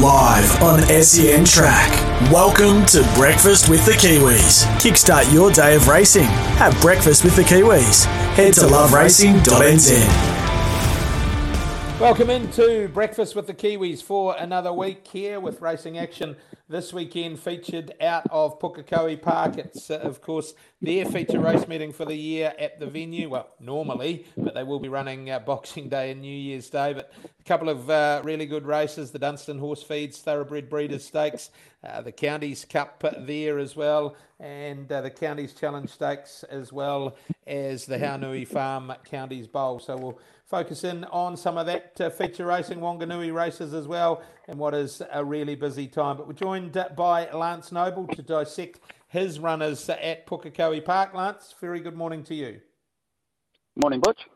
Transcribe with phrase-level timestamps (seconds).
[0.00, 1.90] Live on SEN Track.
[2.32, 4.64] Welcome to Breakfast with the Kiwis.
[4.78, 6.24] Kickstart your day of racing.
[6.24, 8.06] Have breakfast with the Kiwis.
[8.34, 10.31] Head to loveracing.nz.
[12.02, 16.34] Welcome into Breakfast with the Kiwis for another week here with racing action
[16.68, 19.56] this weekend featured out of Pukekohe Park.
[19.56, 23.28] It's, uh, of course, their feature race meeting for the year at the venue.
[23.28, 26.92] Well, normally, but they will be running uh, Boxing Day and New Year's Day.
[26.92, 31.50] But a couple of uh, really good races the Dunstan Horse Feeds, Thoroughbred Breeders Stakes,
[31.84, 37.14] uh, the Counties Cup there as well, and uh, the Counties Challenge Stakes, as well
[37.46, 39.78] as the Haunui Farm Counties Bowl.
[39.78, 44.22] So we'll focus in on some of that uh, feature racing, Wanganui races as well,
[44.48, 46.16] and what is a really busy time.
[46.16, 51.14] But we're joined by Lance Noble to dissect his runners at Pukekohe Park.
[51.14, 52.60] Lance, very good morning to you.
[53.76, 54.26] Morning, Butch.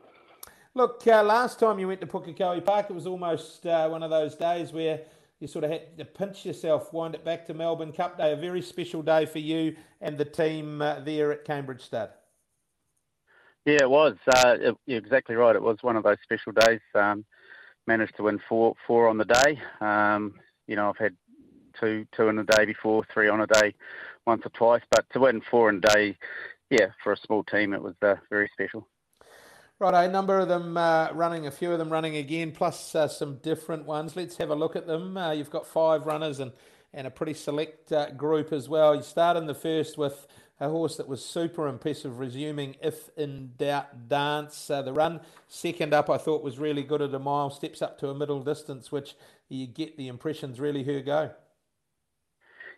[0.73, 4.09] Look, uh, last time you went to Pukekohe Park, it was almost uh, one of
[4.09, 5.01] those days where
[5.39, 8.35] you sort of had to pinch yourself, wind it back to Melbourne Cup Day, a
[8.35, 12.09] very special day for you and the team uh, there at Cambridge Stud.
[13.67, 14.15] Yeah, it was.
[14.25, 15.53] Uh, it, you're exactly right.
[15.53, 16.79] It was one of those special days.
[16.95, 17.25] Um,
[17.85, 19.59] managed to win four four on the day.
[19.81, 20.35] Um,
[20.67, 21.17] you know, I've had
[21.77, 23.75] two two in a day before, three on a day,
[24.25, 24.83] once or twice.
[24.89, 26.17] But to win four in a day,
[26.69, 28.87] yeah, for a small team, it was uh, very special.
[29.79, 33.09] Right, a number of them uh, running, a few of them running again, plus uh,
[33.09, 34.15] some different ones.
[34.15, 35.17] Let's have a look at them.
[35.17, 36.53] Uh, you've got five runners and,
[36.93, 38.95] and a pretty select uh, group as well.
[38.95, 40.25] You start in the first with
[40.59, 44.69] a horse that was super impressive, resuming if in doubt dance.
[44.69, 47.99] Uh, the run second up, I thought was really good at a mile, steps up
[47.99, 49.15] to a middle distance, which
[49.49, 51.31] you get the impressions really her go.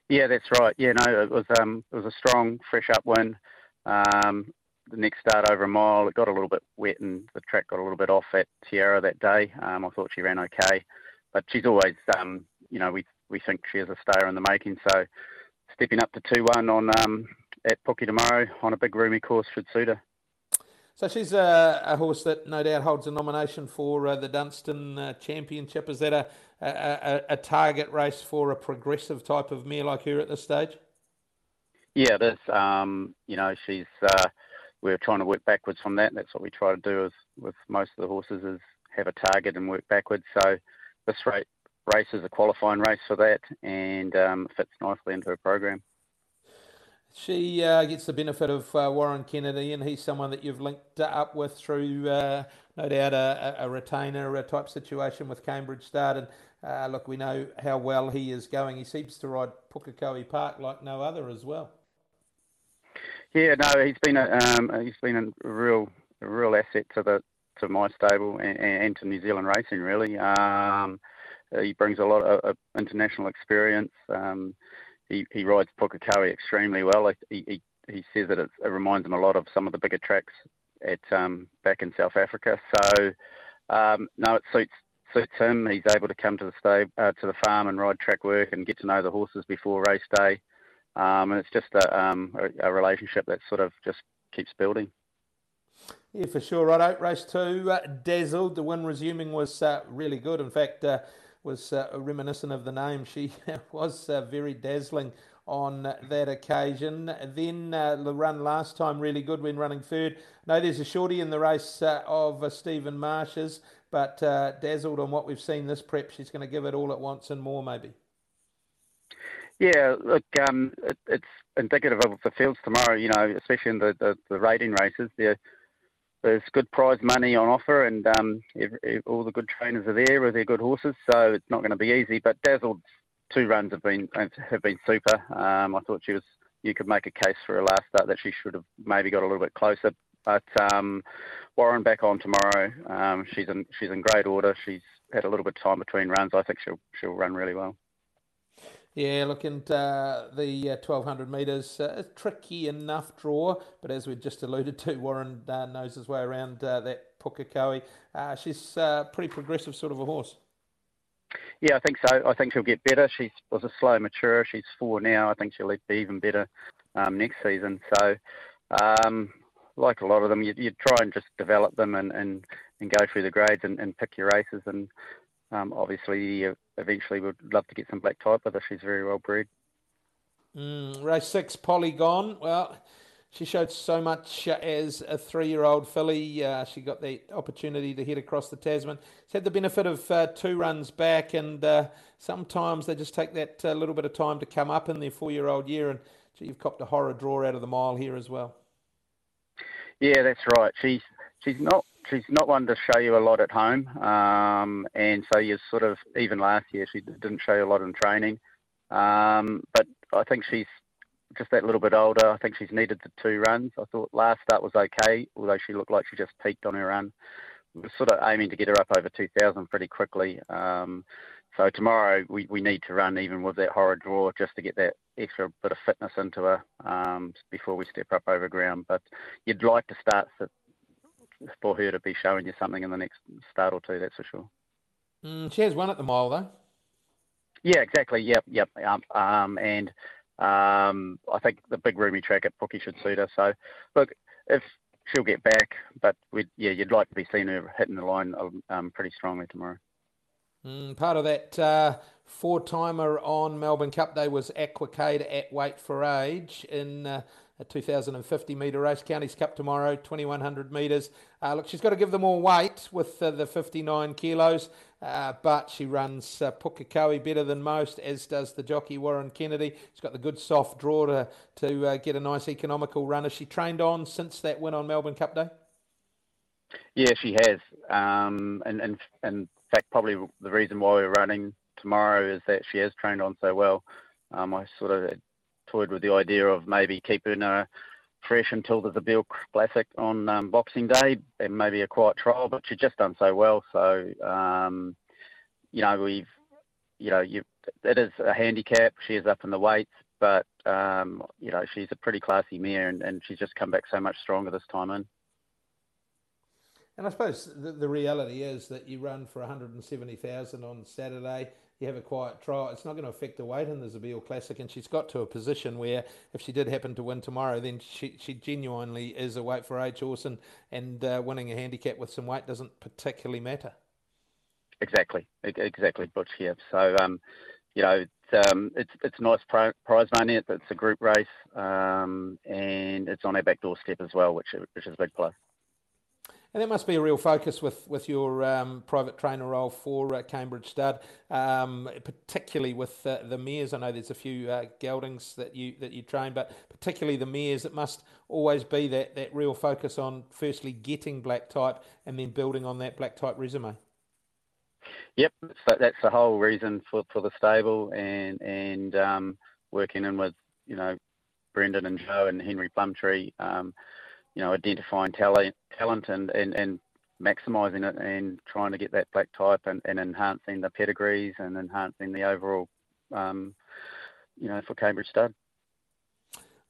[0.10, 0.74] Yeah, that's right.
[0.78, 3.38] Yeah, no, it was um, it was a strong, fresh up win.
[3.86, 4.52] Um,
[4.92, 7.68] the next start over a mile, it got a little bit wet and the track
[7.68, 9.54] got a little bit off at Te Rapa that day.
[9.62, 10.84] Um, I thought she ran okay,
[11.32, 14.46] but she's always, um, you know, we we think she is a star in the
[14.50, 14.78] making.
[14.90, 15.06] So
[15.74, 17.28] stepping up to two one on um,
[17.66, 20.02] at Pocky tomorrow on a big roomy course should suit her.
[20.96, 24.98] So she's a, a horse that no doubt holds a nomination for uh, the Dunstan
[24.98, 25.90] uh, Championship.
[25.90, 26.28] Is that a,
[26.62, 30.78] a, a, target race for a progressive type of mare like her at this stage?
[31.96, 32.40] Yeah, it is.
[32.54, 33.86] Um, you know, she's.
[34.02, 34.26] Uh,
[34.82, 36.14] we're trying to work backwards from that.
[36.14, 38.60] That's what we try to do is, with most of the horses is
[38.90, 40.24] have a target and work backwards.
[40.42, 40.58] So
[41.06, 41.46] this race,
[41.94, 45.82] race is a qualifying race for that and um, fits nicely into her program.
[47.14, 51.00] She uh, gets the benefit of uh, Warren Kennedy, and he's someone that you've linked
[51.00, 52.44] up with through, uh,
[52.78, 56.18] no doubt, a, a, retainer type situation with Cambridge Stud.
[56.18, 56.28] And
[56.64, 58.78] uh, look, we know how well he is going.
[58.78, 61.72] He seems to ride Pukekohe Park like no other as well.
[63.34, 65.90] Yeah, no, he's been a um, he's been a real
[66.22, 67.24] a real asset to the
[67.60, 69.80] to my stable and, and to New Zealand racing.
[69.80, 71.00] Really, um,
[71.62, 73.92] he brings a lot of, of international experience.
[74.10, 74.56] Um,
[75.10, 77.12] he, he rides Pukekohe extremely well.
[77.30, 77.62] He, he,
[77.92, 80.34] he says that it, reminds him a lot of some of the bigger tracks
[80.88, 82.60] at um, back in South Africa.
[82.76, 83.12] So
[83.70, 84.72] um, no, it suits
[85.14, 85.68] suits him.
[85.68, 88.50] He's able to come to the stable, uh, to the farm and ride track work
[88.52, 90.40] and get to know the horses before race day.
[90.96, 94.00] Um, and it's just a, um, a, a, relationship that sort of just
[94.36, 94.92] keeps building.
[96.14, 96.66] Yeah, for sure.
[96.66, 98.56] Right, race two, uh, dazzled.
[98.56, 100.42] The win resuming was uh, really good.
[100.42, 101.00] In fact, uh,
[101.44, 103.06] was uh, reminiscent of the name.
[103.06, 103.32] She
[103.72, 105.12] was uh, very dazzling
[105.50, 107.14] on that occasion.
[107.36, 110.18] Then uh, the run last time really good when running third.
[110.46, 113.62] No, there's a shorty in the race uh, of uh, Stephen Marsh's,
[113.92, 116.12] but uh, dazzled on what we've seen this prep.
[116.12, 117.94] She's going to give it all at once and more, maybe.
[119.60, 121.26] Yeah, look, um, it, it's
[121.58, 122.96] indicative of the fields tomorrow.
[122.96, 125.10] You know, especially in the the, the rating races.
[125.18, 125.38] They're
[126.24, 128.42] there's good prize money on offer, and um,
[129.06, 131.78] all the good trainers are there with their good horses, so it's not going to
[131.78, 132.20] be easy.
[132.20, 132.82] But Dazzle's
[133.34, 135.16] two runs have been have been super.
[135.34, 136.24] Um, I thought she was.
[136.62, 139.22] You could make a case for her last start that she should have maybe got
[139.22, 139.94] a little bit closer.
[140.26, 140.44] But
[140.74, 141.02] um,
[141.56, 142.72] Warren back on tomorrow.
[142.88, 144.56] Um, she's in she's in great order.
[144.66, 144.82] She's
[145.14, 146.32] had a little bit of time between runs.
[146.34, 147.78] I think she'll she'll run really well.
[148.96, 154.08] Yeah, look, at uh, the uh, 1200 metres, uh, a tricky enough draw, but as
[154.08, 157.82] we just alluded to, Warren uh, knows his way around uh, that Pukekohe.
[158.16, 160.38] Uh, she's a pretty progressive sort of a horse.
[161.62, 162.24] yeah, I think so.
[162.26, 163.08] I think she'll get better.
[163.16, 164.44] She was a slow mature.
[164.44, 165.30] She's four now.
[165.30, 166.48] I think she'll be even better
[166.96, 167.80] um, next season.
[168.00, 168.16] So,
[168.82, 169.30] um,
[169.78, 172.46] like a lot of them, you, you try and just develop them and, and,
[172.82, 174.64] and go through the grades and, and pick your races.
[174.66, 174.90] And
[175.52, 176.48] um, obviously,
[176.80, 178.62] eventually, would love to get some black type with her.
[178.68, 179.48] She's very well bred.
[180.56, 182.38] Mm, race six, Polygon.
[182.40, 182.76] Well,
[183.32, 186.44] she showed so much as a three-year-old filly.
[186.44, 188.98] Uh, she got the opportunity to head across the Tasman.
[189.28, 193.34] She's had the benefit of uh, two runs back, and uh, sometimes they just take
[193.36, 195.92] that uh, little bit of time to come up in their four-year-old year.
[195.92, 196.00] And
[196.36, 198.56] gee, you've copped a horror draw out of the mile here as well.
[200.00, 200.74] Yeah, that's right.
[200.82, 201.02] She's
[201.44, 205.40] she's not she's not one to show you a lot at home, um, and so
[205.40, 208.40] you sort of even last year she didn't show you a lot in training.
[208.92, 210.66] Um, but I think she's
[211.38, 212.30] just that little bit older.
[212.30, 213.72] I think she's needed the two runs.
[213.80, 216.88] I thought last start was okay, although she looked like she just peaked on her
[216.88, 217.12] run.
[217.76, 220.40] We're sort of aiming to get her up over 2,000 pretty quickly.
[220.50, 221.06] Um,
[221.56, 224.76] so tomorrow we, we need to run even with that horror draw just to get
[224.78, 228.86] that extra bit of fitness into her um, before we step up over ground.
[228.88, 229.02] But
[229.46, 230.30] you'd like to start
[231.62, 233.20] for her to be showing you something in the next
[233.52, 234.50] start or two, that's for sure.
[235.26, 236.48] Mm, she has one at the mile though.
[237.64, 238.22] Yeah, exactly.
[238.22, 238.70] Yep, yep.
[238.84, 239.90] Um, um, and
[240.40, 243.28] um, I think the big roomy track at Pookie should suit her.
[243.36, 243.54] So,
[243.96, 244.12] look,
[244.48, 244.64] if
[245.06, 248.34] she'll get back, but we, yeah, you'd like to be seeing her hitting the line
[248.70, 249.78] um, pretty strongly tomorrow.
[250.66, 255.80] Mm, part of that uh, four timer on Melbourne Cup Day was Aquacade at Weight
[255.80, 257.22] for Age in uh,
[257.60, 259.04] a 2050 metre race.
[259.06, 261.10] Counties Cup tomorrow, 2100 metres.
[261.42, 264.70] Uh, look, she's got to give them all weight with uh, the 59 kilos,
[265.02, 269.74] uh, but she runs uh, Pukekohe better than most, as does the jockey Warren Kennedy.
[269.94, 273.24] She's got the good soft draw to, to uh, get a nice economical run.
[273.24, 275.50] Has she trained on since that win on Melbourne Cup Day?
[276.96, 277.60] Yeah, she has.
[277.90, 282.78] Um, and, and, in fact, probably the reason why we're running tomorrow is that she
[282.80, 283.84] has trained on so well.
[284.32, 285.20] Um, I sort of
[285.72, 287.68] toyed with the idea of maybe keeping her
[288.28, 289.24] fresh until there's Zabeel
[289.54, 293.34] Classic on um, Boxing Day and maybe a quiet trial, but she's just done so
[293.34, 293.64] well.
[293.72, 294.96] So, um,
[295.72, 296.28] you know, we've,
[297.00, 297.44] you know, you,
[297.84, 298.94] it is a handicap.
[299.08, 302.90] She is up in the weights, but, um, you know, she's a pretty classy mare
[302.90, 305.06] and, and she's just come back so much stronger this time in.
[306.98, 311.48] And I suppose the, the reality is that you run for 170,000 on Saturday
[311.80, 314.26] you have a quiet trial, it's not going to affect the weight in the Zabeel
[314.26, 314.60] Classic.
[314.60, 317.80] And she's got to a position where if she did happen to win tomorrow, then
[317.80, 320.40] she, she genuinely is a weight for age horse, and,
[320.72, 323.72] and uh, winning a handicap with some weight doesn't particularly matter.
[324.82, 326.30] Exactly, exactly, Butch.
[326.40, 326.54] Yeah.
[326.72, 327.20] So, um,
[327.76, 330.36] you know, it's, um, it's it's nice prize money.
[330.36, 334.88] It's a group race, um, and it's on our back doorstep as well, which which
[334.88, 335.34] is a big plus.
[336.54, 340.16] And that must be a real focus with, with your um, private trainer role for
[340.16, 341.00] uh, Cambridge Stud,
[341.30, 343.72] um, particularly with uh, the mares.
[343.72, 347.28] I know there's a few uh, geldings that you that you train, but particularly the
[347.28, 347.66] mares.
[347.66, 352.32] It must always be that, that real focus on firstly getting black type and then
[352.32, 353.78] building on that black type resume.
[355.18, 355.34] Yep,
[355.68, 359.38] so that's the whole reason for, for the stable and and um,
[359.72, 360.34] working in with
[360.66, 360.98] you know
[361.54, 363.30] Brendan and Jo and Henry Plumptre.
[364.40, 366.80] You know, identifying talent, talent and, and, and
[367.22, 371.58] maximising it and trying to get that black type and, and enhancing the pedigrees and
[371.58, 372.70] enhancing the overall,
[373.12, 373.54] um,
[374.40, 375.34] you know, for Cambridge Stud.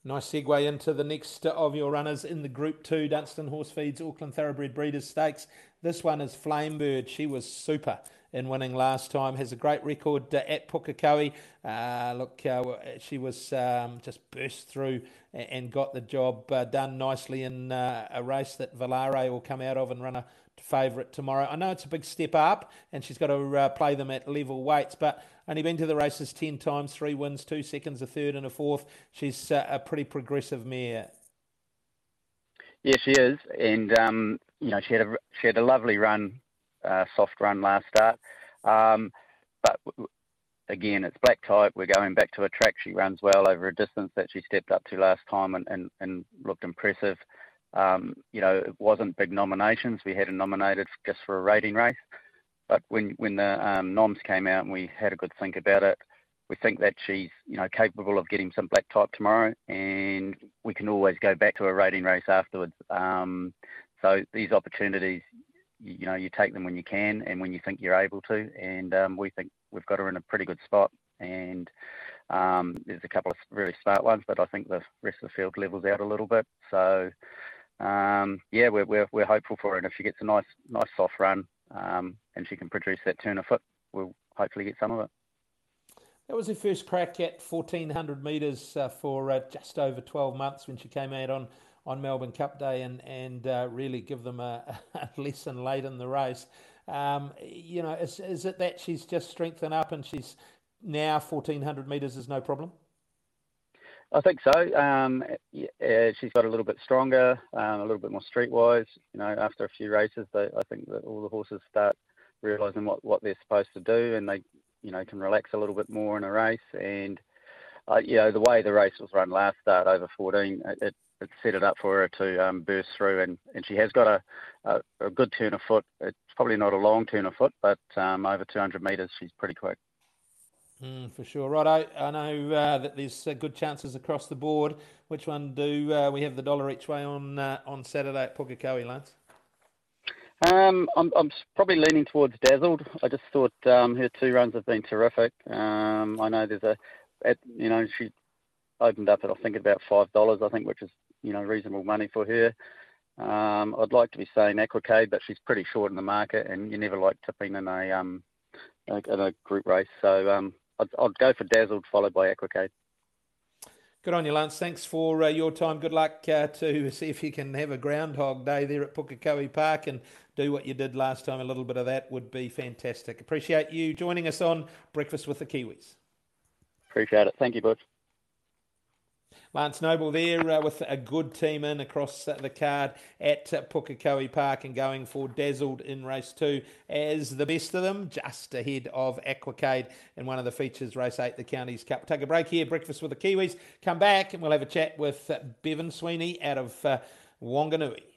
[0.03, 4.01] Nice segue into the next of your runners in the Group 2 Dunstan Horse Feeds
[4.01, 5.45] Auckland Thoroughbred Breeders Stakes.
[5.83, 7.07] This one is Flamebird.
[7.07, 7.99] She was super
[8.33, 9.35] in winning last time.
[9.35, 11.33] Has a great record uh, at Pukekohe.
[11.63, 12.63] Uh, look, uh,
[12.99, 15.01] she was um, just burst through
[15.33, 19.61] and got the job uh, done nicely in uh, a race that Valare will come
[19.61, 20.25] out of and run a
[20.57, 21.47] favourite tomorrow.
[21.49, 24.27] I know it's a big step up, and she's got to uh, play them at
[24.27, 28.07] level weights, but only been to the races ten times, three wins, two seconds, a
[28.07, 28.85] third, and a fourth.
[29.11, 31.09] She's a pretty progressive mare.
[32.83, 36.39] Yeah, she is, and um, you know she had a she had a lovely run
[36.87, 38.19] uh, soft run last start.
[38.63, 39.11] Um,
[39.63, 39.79] but
[40.69, 41.73] again, it's black type.
[41.75, 44.71] We're going back to a track she runs well over a distance that she stepped
[44.71, 47.17] up to last time and, and, and looked impressive.
[47.73, 50.01] Um, you know, it wasn't big nominations.
[50.05, 51.95] We had her nominated just for a rating race.
[52.67, 55.81] But when when the um, noms came out and we had a good think about
[55.81, 55.97] it,
[56.49, 60.75] we think that she's you know capable of getting some black type tomorrow, and we
[60.75, 62.73] can always go back to a rating race afterwards.
[62.91, 63.53] Um,
[64.01, 65.21] so these opportunities,
[65.83, 68.21] you, you know you take them when you can and when you think you're able
[68.21, 68.49] to.
[68.59, 70.91] And um, we think we've got her in a pretty good spot.
[71.19, 71.69] And
[72.29, 75.33] um, there's a couple of really smart ones, but I think the rest of the
[75.35, 76.45] field levels out a little bit.
[76.71, 77.09] So
[77.79, 79.77] um, yeah, we're, we're we're hopeful for her.
[79.77, 83.21] And if she gets a nice nice soft run um, and she can produce that
[83.21, 83.61] turn of foot,
[83.93, 85.09] we'll hopefully get some of it.
[86.27, 90.67] That was her first crack at 1400 metres uh, for uh, just over 12 months
[90.67, 91.47] when she came out on,
[91.89, 95.97] on Melbourne Cup Day and, and uh, really give them a, a, lesson late in
[95.97, 96.45] the race.
[96.87, 100.37] Um, you know, is, is it that she's just strengthened up and she's
[100.83, 102.71] now 1400 metres is no problem?
[104.11, 104.75] I think so.
[104.75, 108.87] Um, yeah, she's got a little bit stronger, um, a little bit more streetwise.
[109.13, 111.95] You know, after a few races, they, I think that all the horses start
[112.41, 114.41] realising what, what they're supposed to do, and they
[114.81, 116.59] you know can relax a little bit more in a race.
[116.73, 117.19] And
[117.87, 120.95] uh, you know the way the race was run last start over 14, it, it
[121.43, 124.21] set it up for her to um, burst through, and, and she has got a,
[124.65, 125.85] a, a good turn of foot.
[126.01, 129.55] It's probably not a long turn of foot, but um, over 200 metres, she's pretty
[129.55, 129.77] quick.
[130.83, 131.67] Mm, for sure, right.
[131.67, 134.75] I, I know uh, that there's uh, good chances across the board.
[135.09, 138.37] Which one do uh, we have the dollar each way on uh, on Saturday at
[138.37, 139.13] Pukekohe, Lance?
[140.47, 142.81] Um, I'm, I'm probably leaning towards Dazzled.
[143.03, 145.33] I just thought um, her two runs have been terrific.
[145.49, 146.77] Um, I know there's a,
[147.25, 148.09] at, you know, she
[148.79, 150.39] opened up at I think about five dollars.
[150.41, 150.89] I think, which is
[151.23, 152.53] you know reasonable money for her.
[153.17, 156.71] Um, I'd like to be saying Aquacade, but she's pretty short in the market, and
[156.71, 158.23] you never like tipping in a um
[158.87, 159.87] in a group race.
[160.01, 162.69] So um, I'd, I'd go for Dazzled, followed by Aquacade.
[164.01, 164.57] Good on you, Lance.
[164.57, 165.79] Thanks for uh, your time.
[165.79, 169.51] Good luck uh, to see if you can have a groundhog day there at Pukekohe
[169.51, 169.99] Park and
[170.37, 171.41] do what you did last time.
[171.41, 173.19] A little bit of that would be fantastic.
[173.19, 175.95] Appreciate you joining us on Breakfast with the Kiwis.
[176.89, 177.35] Appreciate it.
[177.37, 177.81] Thank you, Butch.
[179.51, 183.63] Lance Noble there uh, with a good team in across uh, the card at uh,
[183.63, 188.53] Pukekohe Park and going for Dazzled in race two as the best of them, just
[188.53, 189.87] ahead of Aquacade
[190.17, 192.05] in one of the features, race eight, the Counties Cup.
[192.05, 193.55] Take a break here, breakfast with the Kiwis.
[193.81, 196.99] Come back and we'll have a chat with uh, Bevan Sweeney out of uh,
[197.41, 198.03] Wanganui.